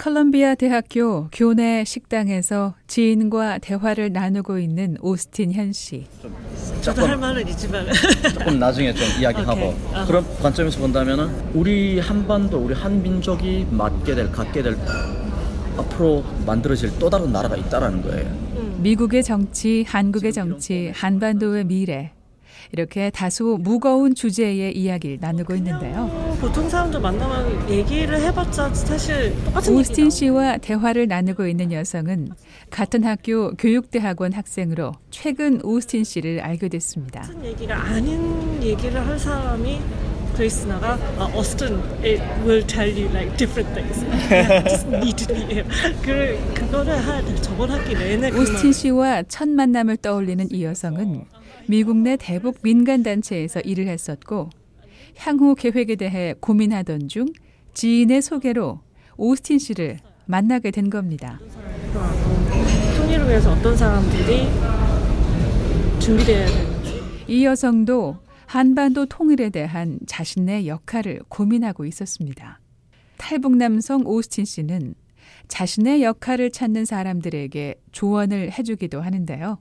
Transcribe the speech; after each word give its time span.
컬럼비아 0.00 0.54
대학교 0.54 1.28
교내 1.30 1.84
식당에서 1.84 2.72
지인과 2.86 3.58
대화를 3.58 4.10
나누고 4.14 4.58
있는 4.58 4.96
오스틴 5.02 5.52
현 5.52 5.74
씨. 5.74 6.06
저도 6.80 7.06
할 7.06 7.18
말은 7.18 7.46
있지만 7.48 7.86
조금 8.32 8.58
나중에 8.58 8.94
좀 8.94 9.06
이야기하고. 9.20 9.60
어. 9.60 10.04
그런 10.06 10.24
관점에서 10.38 10.80
본다면은 10.80 11.28
우리 11.52 12.00
한반도 12.00 12.56
우리 12.56 12.72
한민족이 12.72 13.66
맡게 13.70 14.14
될 14.14 14.32
갖게 14.32 14.62
될 14.62 14.74
앞으로 15.76 16.24
만들어질 16.46 16.98
또 16.98 17.10
다른 17.10 17.30
나라가 17.30 17.54
있다라는 17.56 18.00
거예요. 18.00 18.50
미국의 18.78 19.22
정치, 19.22 19.84
한국의 19.86 20.32
정치, 20.32 20.90
한반도의 20.94 21.64
미래. 21.64 22.12
이렇게 22.72 23.10
다소 23.10 23.56
무거운 23.58 24.14
주제의 24.14 24.76
이야기를 24.76 25.18
나누고 25.20 25.54
있는데요. 25.56 26.08
어, 26.10 26.38
보통 26.40 26.68
사람들 26.68 27.00
만나면 27.00 27.70
얘기를 27.70 28.20
해봤자 28.20 28.72
사실 28.74 29.34
똑같은 29.44 29.76
오스틴. 29.76 30.10
씨와 30.10 30.58
대화를 30.58 31.08
나누고 31.08 31.46
있는 31.46 31.72
여성은 31.72 32.28
같은 32.70 33.04
학교 33.04 33.52
교육대학원 33.56 34.32
학생으로 34.32 34.92
최근 35.10 35.60
오스틴 35.64 36.04
씨를 36.04 36.40
알게 36.40 36.68
됐습니다. 36.68 37.20
같은 37.22 37.44
얘기가 37.44 37.74
아닌 37.76 38.62
얘기를 38.62 39.04
할 39.06 39.18
사람이 39.18 39.80
그리스나가 40.36 40.94
아, 41.18 41.28
Austin 41.34 41.74
it 42.02 42.22
will 42.46 42.64
tell 42.66 42.88
you 42.88 43.08
like 43.12 43.36
different 43.36 43.74
things. 43.74 44.00
Just 44.64 44.86
need 44.88 45.26
to 45.26 45.34
be 45.34 45.42
here. 45.44 45.64
그 46.02 46.38
그거를 46.54 46.96
한 46.96 47.36
저번 47.42 47.70
학기 47.70 47.94
내내 47.94 48.30
그 48.30 48.40
오스틴 48.40 48.72
씨와 48.72 49.24
첫 49.24 49.48
만남을 49.48 49.98
떠올리는 49.98 50.46
이 50.50 50.64
여성은 50.64 51.24
미국 51.70 51.98
내 51.98 52.16
대북 52.16 52.62
민간 52.62 53.04
단체에서 53.04 53.60
일을 53.60 53.86
했었고 53.86 54.50
향후 55.18 55.54
계획에 55.54 55.94
대해 55.94 56.34
고민하던 56.40 57.06
중 57.06 57.26
지인의 57.74 58.22
소개로 58.22 58.80
오스틴 59.16 59.60
씨를 59.60 60.00
만나게 60.26 60.72
된 60.72 60.90
겁니다. 60.90 61.38
통일을 62.96 63.28
위해서 63.28 63.52
어떤 63.52 63.76
사람들이 63.76 64.48
준비돼야 66.00 66.46
되는지 66.46 67.02
이 67.28 67.44
여성도 67.44 68.16
한반도 68.46 69.06
통일에 69.06 69.50
대한 69.50 70.00
자신의 70.08 70.66
역할을 70.66 71.20
고민하고 71.28 71.84
있었습니다. 71.84 72.58
탈북 73.16 73.56
남성 73.56 74.04
오스틴 74.04 74.44
씨는 74.44 74.94
자신의 75.46 76.02
역할을 76.02 76.50
찾는 76.50 76.84
사람들에게 76.84 77.76
조언을 77.92 78.50
해주기도 78.50 79.00
하는데요. 79.00 79.58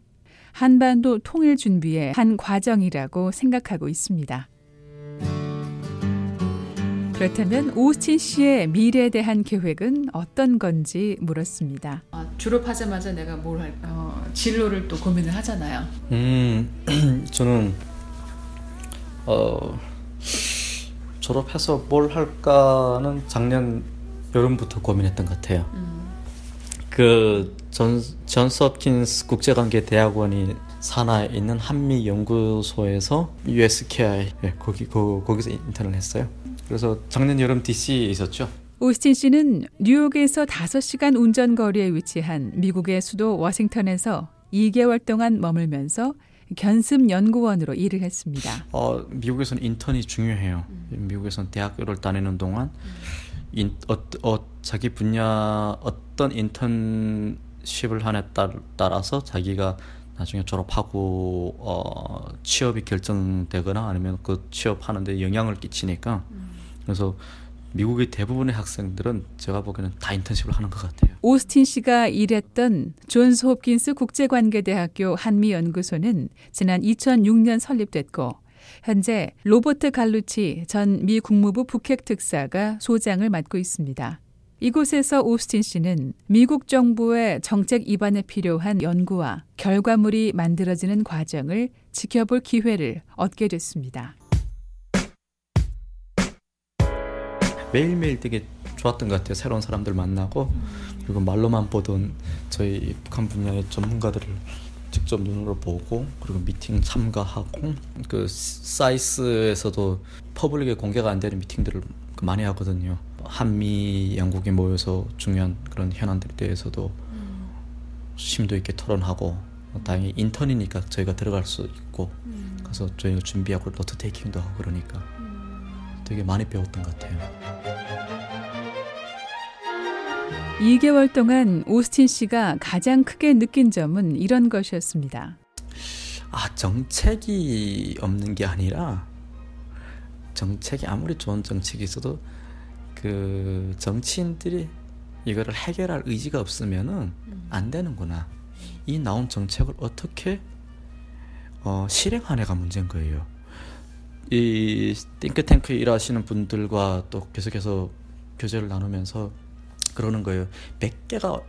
한반도 0.59 1.19
통일 1.19 1.55
준비의 1.55 2.11
한 2.11 2.35
과정이라고 2.35 3.31
생각하고 3.31 3.87
있습니다. 3.87 4.49
그렇다면 7.13 7.71
오스틴 7.77 8.17
씨의 8.17 8.67
미래에 8.67 9.07
대한 9.07 9.43
계획은 9.43 10.07
어떤 10.11 10.59
건지 10.59 11.15
물었습니다. 11.21 12.03
아, 12.11 12.27
졸업하자마자 12.37 13.13
내가 13.13 13.37
뭘 13.37 13.61
할, 13.61 13.73
어, 13.83 14.21
진로를 14.33 14.89
또 14.89 14.97
고민을 14.97 15.33
하잖아요. 15.35 15.87
음, 16.11 16.69
저는 17.31 17.73
어 19.27 19.79
졸업해서 21.21 21.85
뭘 21.87 22.13
할까는 22.13 23.23
작년 23.27 23.81
여름부터 24.35 24.81
고민했던 24.81 25.25
것 25.25 25.35
같아요. 25.35 25.65
그전 26.89 28.01
존스 28.25 28.63
홉킨스 28.63 29.27
국제관계 29.27 29.85
대학원이 29.85 30.55
산하에 30.79 31.27
있는 31.33 31.59
한미 31.59 32.07
연구소에서 32.07 33.33
USKI 33.47 34.31
예, 34.43 34.53
거기 34.57 34.87
거, 34.87 35.23
거기서 35.25 35.49
인턴을 35.49 35.93
했어요. 35.93 36.27
그래서 36.67 36.99
작년 37.09 37.39
여름 37.39 37.63
DC에 37.63 38.05
있었죠. 38.05 38.49
오스틴 38.79 39.13
씨는 39.13 39.65
뉴욕에서 39.79 40.45
5시간 40.45 41.17
운전 41.17 41.55
거리에 41.55 41.89
위치한 41.89 42.53
미국의 42.55 43.01
수도 43.01 43.37
워싱턴에서 43.37 44.29
2개월 44.53 45.05
동안 45.05 45.41
머물면서 45.41 46.13
견습 46.55 47.09
연구원으로 47.09 47.73
일을 47.73 48.01
했습니다. 48.01 48.65
어, 48.71 49.05
미국에서는 49.09 49.61
인턴이 49.63 50.05
중요해요. 50.05 50.65
미국에서는 50.89 51.51
대학교를 51.51 51.97
다니는 51.97 52.37
동안 52.37 52.71
인, 53.53 53.75
어, 53.87 53.95
어, 54.23 54.45
자기 54.61 54.89
분야 54.89 55.75
어떤 55.81 56.31
인턴십을 56.31 58.05
하냐에 58.05 58.23
따- 58.33 58.51
따라서 58.75 59.23
자기가 59.23 59.77
나중에 60.17 60.43
졸업하고 60.43 61.55
어, 61.59 62.25
취업이 62.43 62.83
결정되거나 62.83 63.87
아니면 63.89 64.17
그 64.21 64.45
취업하는데 64.51 65.21
영향을 65.21 65.55
끼치니까 65.55 66.23
그래서 66.83 67.15
미국의 67.71 68.07
대부분의 68.11 68.53
학생들은 68.55 69.25
제가 69.37 69.61
보기에는 69.61 69.93
다 69.99 70.13
인턴십을 70.13 70.53
하는 70.53 70.69
것 70.69 70.81
같아요. 70.81 71.15
오스틴 71.21 71.63
씨가 71.65 72.07
일했던 72.07 72.95
존스 73.07 73.45
홉킨스 73.45 73.93
국제관계대학교 73.93 75.15
한미연구소는 75.15 76.29
지난 76.51 76.81
2006년 76.81 77.59
설립됐고 77.59 78.31
현재 78.83 79.31
로버트 79.43 79.91
갈루치 79.91 80.65
전 80.67 80.99
미 81.05 81.19
국무부 81.19 81.63
북핵 81.65 82.05
특사가 82.05 82.77
소장을 82.81 83.27
맡고 83.29 83.57
있습니다. 83.57 84.19
이곳에서 84.61 85.21
오스틴 85.21 85.61
씨는 85.61 86.13
미국 86.27 86.67
정부의 86.67 87.39
정책 87.41 87.89
입안에 87.89 88.21
필요한 88.23 88.81
연구와 88.81 89.45
결과물이 89.55 90.33
만들어지는 90.35 91.03
과정을 91.03 91.69
지켜볼 91.93 92.41
기회를 92.41 93.01
얻게 93.15 93.47
됐습니다. 93.47 94.15
매일매일 97.71 98.19
되게 98.19 98.43
좋았던 98.77 99.09
것 99.09 99.19
같아요. 99.19 99.35
새로운 99.35 99.61
사람들 99.61 99.93
만나고 99.93 100.51
그리고 101.03 101.19
말로만 101.21 101.69
보던 101.69 102.11
저희 102.49 102.95
북한 103.03 103.27
분야의 103.27 103.65
전문가들을 103.69 104.27
직접 105.09 105.21
눈으로 105.23 105.55
보고 105.55 106.05
그리고 106.19 106.37
미팅 106.37 106.81
참가하고 106.81 107.73
그 108.07 108.27
SAIS에서도 108.29 110.03
public에 110.35 110.75
공개가 110.75 111.09
안 111.09 111.19
되는 111.19 111.39
미팅들을 111.39 111.81
그 112.15 112.25
많이 112.25 112.43
하거든요. 112.43 112.99
한미 113.23 114.17
양국이 114.19 114.51
모여서 114.51 115.07
중요한 115.17 115.57
그런 115.71 115.91
현안들에 115.91 116.35
대해서도 116.35 116.91
심도 118.17 118.55
있게 118.55 118.71
토론하고 118.73 119.35
다행히 119.83 120.13
인턴이니까 120.15 120.81
저희가 120.81 121.15
들어갈 121.15 121.43
수 121.43 121.63
있고 121.63 122.11
가서 122.63 122.95
저희가 122.97 123.21
준비하고 123.21 123.71
note 123.71 123.97
taking도 123.97 124.39
하고 124.39 124.51
그러니까 124.59 125.03
되게 126.05 126.21
많이 126.21 126.45
배웠던 126.45 126.83
것 126.83 126.99
같아요. 126.99 127.78
2개월 130.59 131.11
동안 131.13 131.63
오스틴 131.67 132.07
씨가 132.07 132.57
가장 132.59 133.05
크게 133.05 133.33
느낀 133.33 133.71
점은 133.71 134.17
이런 134.17 134.49
것이었습니다. 134.49 135.37
아 136.31 136.55
정책이 136.55 137.95
없는 138.01 138.35
게 138.35 138.45
아니라 138.45 139.07
정책이 140.33 140.85
아무리 140.85 141.15
좋은 141.15 141.43
정책이 141.43 141.83
있어도 141.85 142.19
그 142.93 143.73
정치인들이 143.77 144.67
이거를 145.23 145.53
해결할 145.55 146.03
의지가 146.05 146.41
없으면은 146.41 147.13
안 147.49 147.71
되는구나. 147.71 148.27
이 148.85 148.99
나온 148.99 149.29
정책을 149.29 149.75
어떻게 149.77 150.41
어, 151.61 151.87
실행하냐가 151.89 152.55
문제인 152.55 152.89
거예요. 152.89 153.25
이 154.29 154.93
띵크탱크 155.21 155.71
일하시는 155.71 156.25
분들과 156.25 157.05
또 157.09 157.27
계속해서 157.31 157.89
교제를 158.37 158.67
나누면서 158.67 159.31
그러는 159.95 160.23
거예요. 160.23 160.47
100개가 160.79 161.41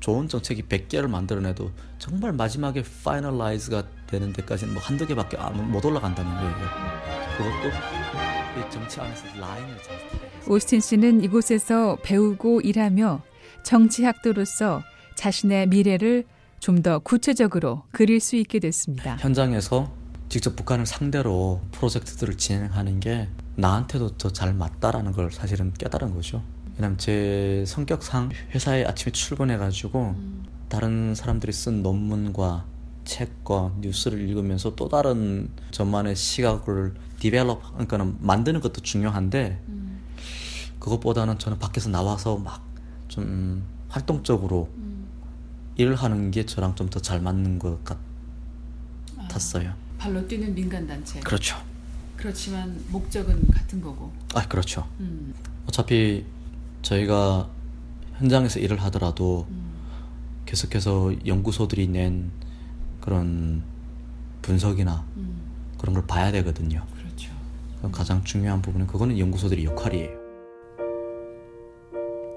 좋은 0.00 0.28
정책이 0.28 0.62
100개를 0.64 1.08
만들어내도 1.08 1.70
정말 1.98 2.32
마지막에 2.32 2.82
파이널라이즈가 3.04 3.84
되는 4.06 4.32
데까지는 4.32 4.74
뭐 4.74 4.82
한두 4.82 5.06
개밖에 5.06 5.36
안- 5.38 5.70
못 5.70 5.84
올라간다는 5.84 6.30
거예요. 6.34 6.54
그것도 7.38 7.68
이 8.60 8.70
정치 8.70 9.00
안에서 9.00 9.24
라인을 9.38 9.76
잘. 9.82 9.96
오스틴 10.48 10.80
씨는 10.80 11.24
이곳에서 11.24 11.96
배우고 12.02 12.60
일하며 12.60 13.22
정치학도로서 13.64 14.82
자신의 15.14 15.68
미래를 15.68 16.24
좀 16.60 16.82
더 16.82 16.98
구체적으로 16.98 17.82
그릴 17.92 18.18
수 18.20 18.36
있게 18.36 18.58
됐습니다. 18.58 19.16
현장에서 19.16 19.92
직접 20.28 20.56
북한을 20.56 20.84
상대로 20.86 21.60
프로젝트들을 21.72 22.36
진행하는 22.36 22.98
게 23.00 23.28
나한테도 23.56 24.16
더 24.16 24.30
잘 24.30 24.52
맞다라는 24.54 25.12
걸 25.12 25.30
사실은 25.30 25.72
깨달은 25.74 26.14
거죠. 26.14 26.42
왜냐면 26.76 26.98
제 26.98 27.64
성격상 27.66 28.30
회사에 28.54 28.84
아침에 28.84 29.12
출근해가지고 29.12 30.14
다른 30.68 31.14
사람들이 31.14 31.52
쓴 31.52 31.82
논문과 31.82 32.66
책과 33.04 33.76
뉴스를 33.80 34.20
읽으면서 34.28 34.74
또 34.74 34.88
다른 34.88 35.48
저만의 35.70 36.16
시각을 36.16 36.94
디벨롭 37.20 37.62
그러니까는 37.72 38.16
만드는 38.20 38.60
것도 38.60 38.80
중요한데 38.82 39.62
그것보다는 40.80 41.38
저는 41.38 41.58
밖에서 41.58 41.88
나와서 41.88 42.36
막 42.36 42.66
좀 43.08 43.62
활동적으로 43.88 44.68
일을 45.76 45.94
하는 45.96 46.30
게 46.30 46.44
저랑 46.44 46.74
좀 46.74 46.90
더 46.90 47.00
잘 47.00 47.20
맞는 47.20 47.58
것 47.58 47.78
같았어요. 49.18 49.72
발로 49.96 50.26
뛰는 50.26 50.54
민간 50.54 50.86
단체. 50.86 51.20
그렇죠. 51.20 51.56
그렇지만 52.16 52.78
목적은 52.88 53.46
같은 53.48 53.80
거고. 53.80 54.12
아 54.34 54.46
그렇죠. 54.48 54.86
음. 55.00 55.32
어차피 55.66 56.24
저희가 56.86 57.50
현장에서 58.18 58.60
일을 58.60 58.80
하더라도 58.84 59.46
음. 59.50 59.74
계속해서 60.46 61.26
연구소들이 61.26 61.88
낸 61.88 62.30
그런 63.00 63.64
분석이나 64.42 65.04
음. 65.16 65.40
그런 65.78 65.94
걸 65.94 66.06
봐야 66.06 66.30
되거든요. 66.30 66.86
그렇죠. 66.96 67.32
가장 67.90 68.22
중요한 68.22 68.62
부분은 68.62 68.86
그거는 68.86 69.18
연구소들의 69.18 69.64
역할이에요. 69.64 70.26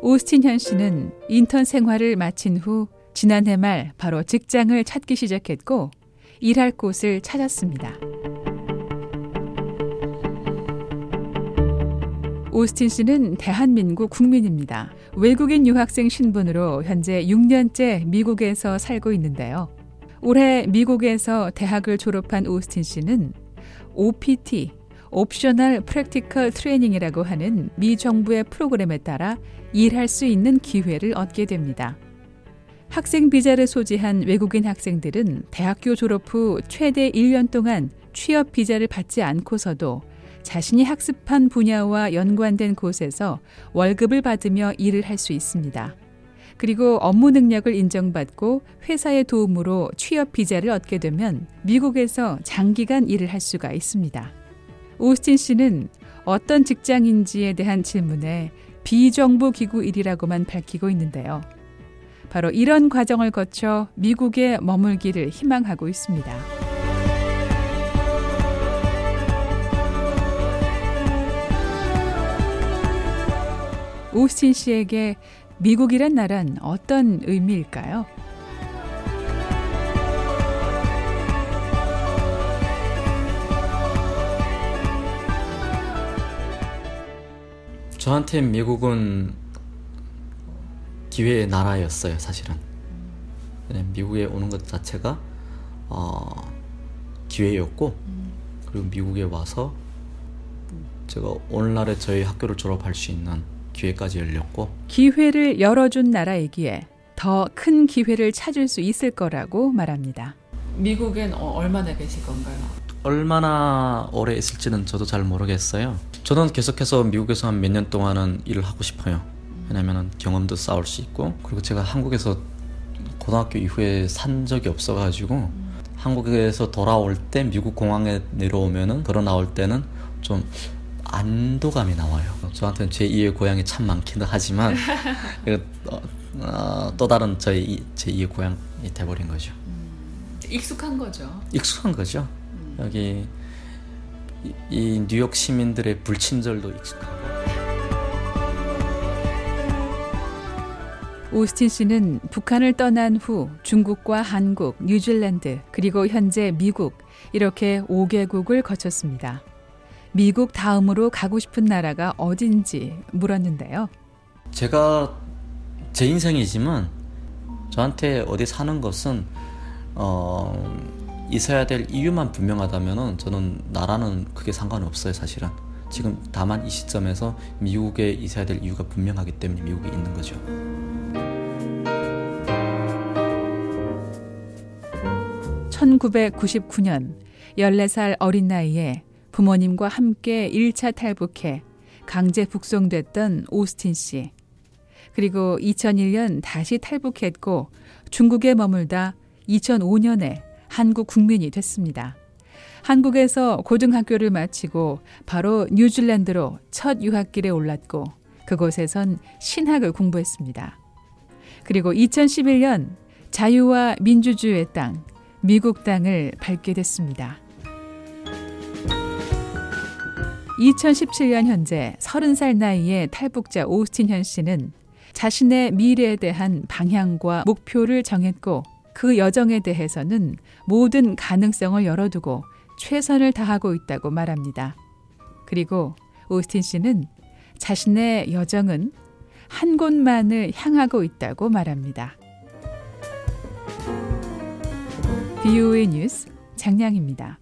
오스틴 0.02 0.44
현 0.44 0.58
씨는 0.58 1.12
인턴 1.30 1.64
생활을 1.66 2.16
마친 2.16 2.58
후 2.58 2.88
지난해 3.14 3.56
말 3.56 3.94
바로 3.98 4.24
직장을 4.24 4.84
찾기 4.84 5.16
시작했고 5.16 5.92
일할 6.40 6.72
곳을 6.72 7.22
찾았습니다. 7.22 7.94
오스틴 12.60 12.90
씨는 12.90 13.36
대한민국 13.38 14.10
국민입니다. 14.10 14.92
외국인 15.16 15.66
유학생 15.66 16.10
신분으로 16.10 16.84
현재 16.84 17.24
6년째 17.26 18.06
미국에서 18.06 18.78
살고 18.78 19.14
있는데요. 19.14 19.74
올해 20.22 20.68
미국에서 20.68 21.52
대학을 21.56 21.98
졸업한 21.98 22.48
오스틴 22.48 22.84
씨는 22.84 23.32
OPT, 23.94 24.72
옵셔널 25.10 25.80
프랙티컬 25.86 26.52
트레이닝이라고 26.52 27.24
하는 27.24 27.70
미 27.78 27.96
정부의 27.96 28.44
프로그램에 28.44 28.98
따라 28.98 29.38
일할 29.72 30.10
수 30.10 30.26
있는 30.26 30.60
기회를 30.60 31.18
얻게 31.18 31.46
됩니다. 31.46 31.98
학생 32.90 33.30
비자를 33.30 33.68
소지한 33.68 34.24
외국인 34.24 34.66
학생들은 34.66 35.44
대학교 35.50 35.96
졸업 35.96 36.24
후 36.26 36.60
최대 36.68 37.10
1년 37.10 37.50
동안 37.50 37.90
취업 38.12 38.52
비자를 38.52 38.88
받지 38.88 39.24
않고서도 39.24 40.02
자신이 40.44 40.84
학습한 40.84 41.50
분야와 41.50 42.14
연관된 42.14 42.76
곳에서 42.76 43.40
월급을 43.74 44.22
받으며 44.22 44.74
일을 44.78 45.02
할 45.02 45.18
수 45.18 45.34
있습니다. 45.34 45.96
그리고 46.58 46.98
업무 46.98 47.32
능력을 47.32 47.74
인정받고 47.74 48.62
회사의 48.88 49.24
도움으로 49.24 49.92
취업 49.96 50.34
비자를 50.34 50.70
얻게 50.72 50.98
되면 50.98 51.48
미국에서 51.64 52.38
장기간 52.44 53.08
일을 53.08 53.28
할 53.28 53.40
수가 53.40 53.72
있습니다. 53.72 54.32
오스틴 54.98 55.38
씨는 55.38 55.88
어떤 56.26 56.66
직장인지에 56.66 57.54
대한 57.54 57.82
질문에 57.82 58.52
비정부 58.84 59.52
기구 59.52 59.84
일이라고만 59.86 60.46
밝히고 60.46 60.90
있는데요. 60.90 61.42
바로 62.30 62.50
이런 62.50 62.90
과정을 62.90 63.32
거쳐 63.32 63.88
미국에 63.96 64.58
머물기를 64.62 65.30
희망하고 65.30 65.88
있습니다. 65.88 66.69
오스틴 74.14 74.54
씨에게 74.54 75.16
미국이란 75.60 76.16
나라는 76.16 76.58
어떤 76.62 77.22
의미일까요? 77.24 78.06
저한테 87.98 88.42
미국은 88.42 89.34
기회의 91.10 91.46
나라였어요, 91.48 92.18
사실은. 92.18 92.56
왜냐면 93.68 93.92
미국에 93.92 94.26
오는 94.26 94.50
것 94.50 94.66
자체가 94.66 95.20
어, 95.90 96.52
기회였고, 97.28 97.96
그리고 98.66 98.88
미국에 98.88 99.24
와서 99.24 99.74
제가 101.08 101.34
오늘날에 101.50 101.98
저희 101.98 102.24
학교를 102.24 102.56
졸업할 102.56 102.96
수 102.96 103.12
있는 103.12 103.44
기회까지 103.84 104.20
열렸고, 104.20 104.70
기회를 104.88 105.60
열어준 105.60 106.12
나라이기에 106.12 106.88
더 107.16 107.48
큰 107.56 107.86
기회를 107.88 108.32
찾을 108.32 108.68
수 108.68 108.82
있을 108.82 109.12
거라고 109.12 109.72
말합니다. 109.72 110.36
미국엔 110.78 111.34
어, 111.34 111.52
얼마나 111.58 111.96
계실 111.96 112.24
건가요? 112.26 112.56
얼마나 113.04 114.08
오래 114.12 114.36
있을지는 114.36 114.86
저도 114.86 115.06
잘 115.06 115.24
모르겠어요. 115.24 115.98
저는 116.24 116.52
계속해서 116.54 117.04
미국에서 117.06 117.48
한 117.48 117.60
몇 117.60 117.72
년 117.72 117.90
동안은 117.90 118.42
일을 118.46 118.64
하고 118.64 118.84
싶어요. 118.84 119.22
왜냐면은 119.70 120.10
경험도 120.18 120.56
쌓을 120.56 120.86
수 120.86 121.02
있고 121.02 121.34
그리고 121.44 121.62
제가 121.62 121.82
한국에서 121.82 122.38
고등학교 123.20 123.60
이후에 123.60 124.08
산 124.08 124.46
적이 124.46 124.70
없어가지고 124.70 125.50
한국에서 125.98 126.72
돌아올 126.72 127.16
때 127.32 127.44
미국 127.44 127.76
공항에 127.76 128.22
내려오면은 128.32 129.04
걸어 129.04 129.22
나올 129.22 129.54
때는 129.54 129.84
좀 130.22 130.44
안도감이 131.12 131.96
나와요. 131.96 132.32
저한테는 132.54 132.92
제 132.92 133.08
2의 133.08 133.36
고향이 133.36 133.64
참 133.66 133.86
많기는 133.86 134.26
하지만 134.30 134.76
그, 135.46 135.66
어, 135.86 136.02
어, 136.40 136.94
또 136.98 137.08
다른 137.08 137.38
저희 137.40 137.84
제 137.96 138.12
2의 138.12 138.30
고향이 138.30 138.94
돼버린 138.94 139.28
거죠. 139.28 139.54
익숙한 140.50 140.98
거죠. 140.98 141.42
익숙한 141.54 141.92
거죠. 141.92 142.28
여기 142.80 143.28
이, 144.44 144.54
이 144.70 145.06
뉴욕 145.08 145.36
시민들의 145.36 146.00
불친절도 146.04 146.72
익숙하고 146.72 147.20
오스틴 151.32 151.70
씨는 151.70 152.20
북한을 152.32 152.74
떠난 152.74 153.16
후 153.16 153.50
중국과 153.62 154.24
한국, 154.24 154.76
뉴질랜드, 154.84 155.60
그리고 155.72 156.08
현재 156.08 156.52
미국 156.58 156.98
이렇게 157.34 157.82
5개국을 157.88 158.64
거쳤습니다. 158.64 159.44
미국 160.12 160.54
다음으로 160.54 161.10
가고 161.10 161.40
싶은 161.40 161.66
나라가 161.66 162.14
어딘지 162.18 162.96
물었는데요. 163.12 163.88
제가 164.52 165.16
제 165.94 166.06
인생이지만 166.06 166.90
저한테 167.70 168.26
어디 168.28 168.46
사는 168.46 168.82
것은 168.82 169.26
어, 169.96 170.54
있어야 171.30 171.68
될 171.68 171.86
이유만 171.90 172.32
분명하다면은 172.32 173.18
저는 173.18 173.62
나라는 173.72 174.26
크게 174.34 174.52
상관없어요 174.52 175.14
사실은 175.14 175.50
지금 175.92 176.22
다만 176.32 176.66
이 176.66 176.70
시점에서 176.70 177.38
미국에 177.60 178.12
있어야 178.12 178.46
될 178.46 178.64
이유가 178.64 178.84
분명하기 178.84 179.34
때문에 179.34 179.62
미국에 179.62 179.90
있는 179.90 180.14
거죠. 180.14 180.36
1999년 185.70 187.16
14살 187.58 188.16
어린 188.20 188.48
나이에 188.48 189.04
부모님과 189.40 189.88
함께 189.88 190.52
1차 190.52 190.94
탈북해 190.94 191.64
강제 192.06 192.44
북송됐던 192.44 193.46
오스틴 193.50 193.94
씨. 193.94 194.32
그리고 195.14 195.58
2001년 195.62 196.42
다시 196.44 196.78
탈북했고 196.78 197.70
중국에 198.10 198.54
머물다 198.54 199.16
2005년에 199.48 200.42
한국 200.68 201.08
국민이 201.08 201.52
됐습니다. 201.52 202.18
한국에서 202.82 203.62
고등학교를 203.64 204.30
마치고 204.30 205.00
바로 205.26 205.68
뉴질랜드로 205.72 206.60
첫 206.70 207.02
유학길에 207.02 207.48
올랐고 207.48 208.04
그곳에선 208.46 209.20
신학을 209.40 209.94
공부했습니다. 209.94 210.78
그리고 211.64 211.94
2011년 211.94 212.90
자유와 213.32 213.96
민주주의의 214.02 214.68
땅, 214.74 215.06
미국 215.40 215.86
땅을 215.86 216.34
밟게 216.42 216.74
됐습니다. 216.74 217.38
2017년 220.60 221.46
현재 221.46 221.96
30살 222.00 222.58
나이의 222.58 223.08
탈북자 223.12 223.66
오스틴 223.66 224.10
현 224.10 224.24
씨는 224.24 224.74
자신의 225.14 225.72
미래에 225.72 226.18
대한 226.18 226.64
방향과 226.68 227.44
목표를 227.46 228.04
정했고 228.04 228.64
그 228.94 229.18
여정에 229.18 229.62
대해서는 229.62 230.36
모든 230.66 231.16
가능성을 231.16 231.84
열어두고 231.86 232.44
최선을 232.78 233.32
다하고 233.32 233.74
있다고 233.74 234.12
말합니다. 234.12 234.76
그리고 235.46 235.96
오스틴 236.30 236.62
씨는 236.62 237.06
자신의 237.58 238.34
여정은 238.34 238.92
한 239.48 239.78
곳만을 239.78 240.52
향하고 240.54 241.04
있다고 241.04 241.50
말합니다. 241.50 242.18
BOA 245.42 245.88
뉴스 245.88 246.28
장량입니다. 246.56 247.40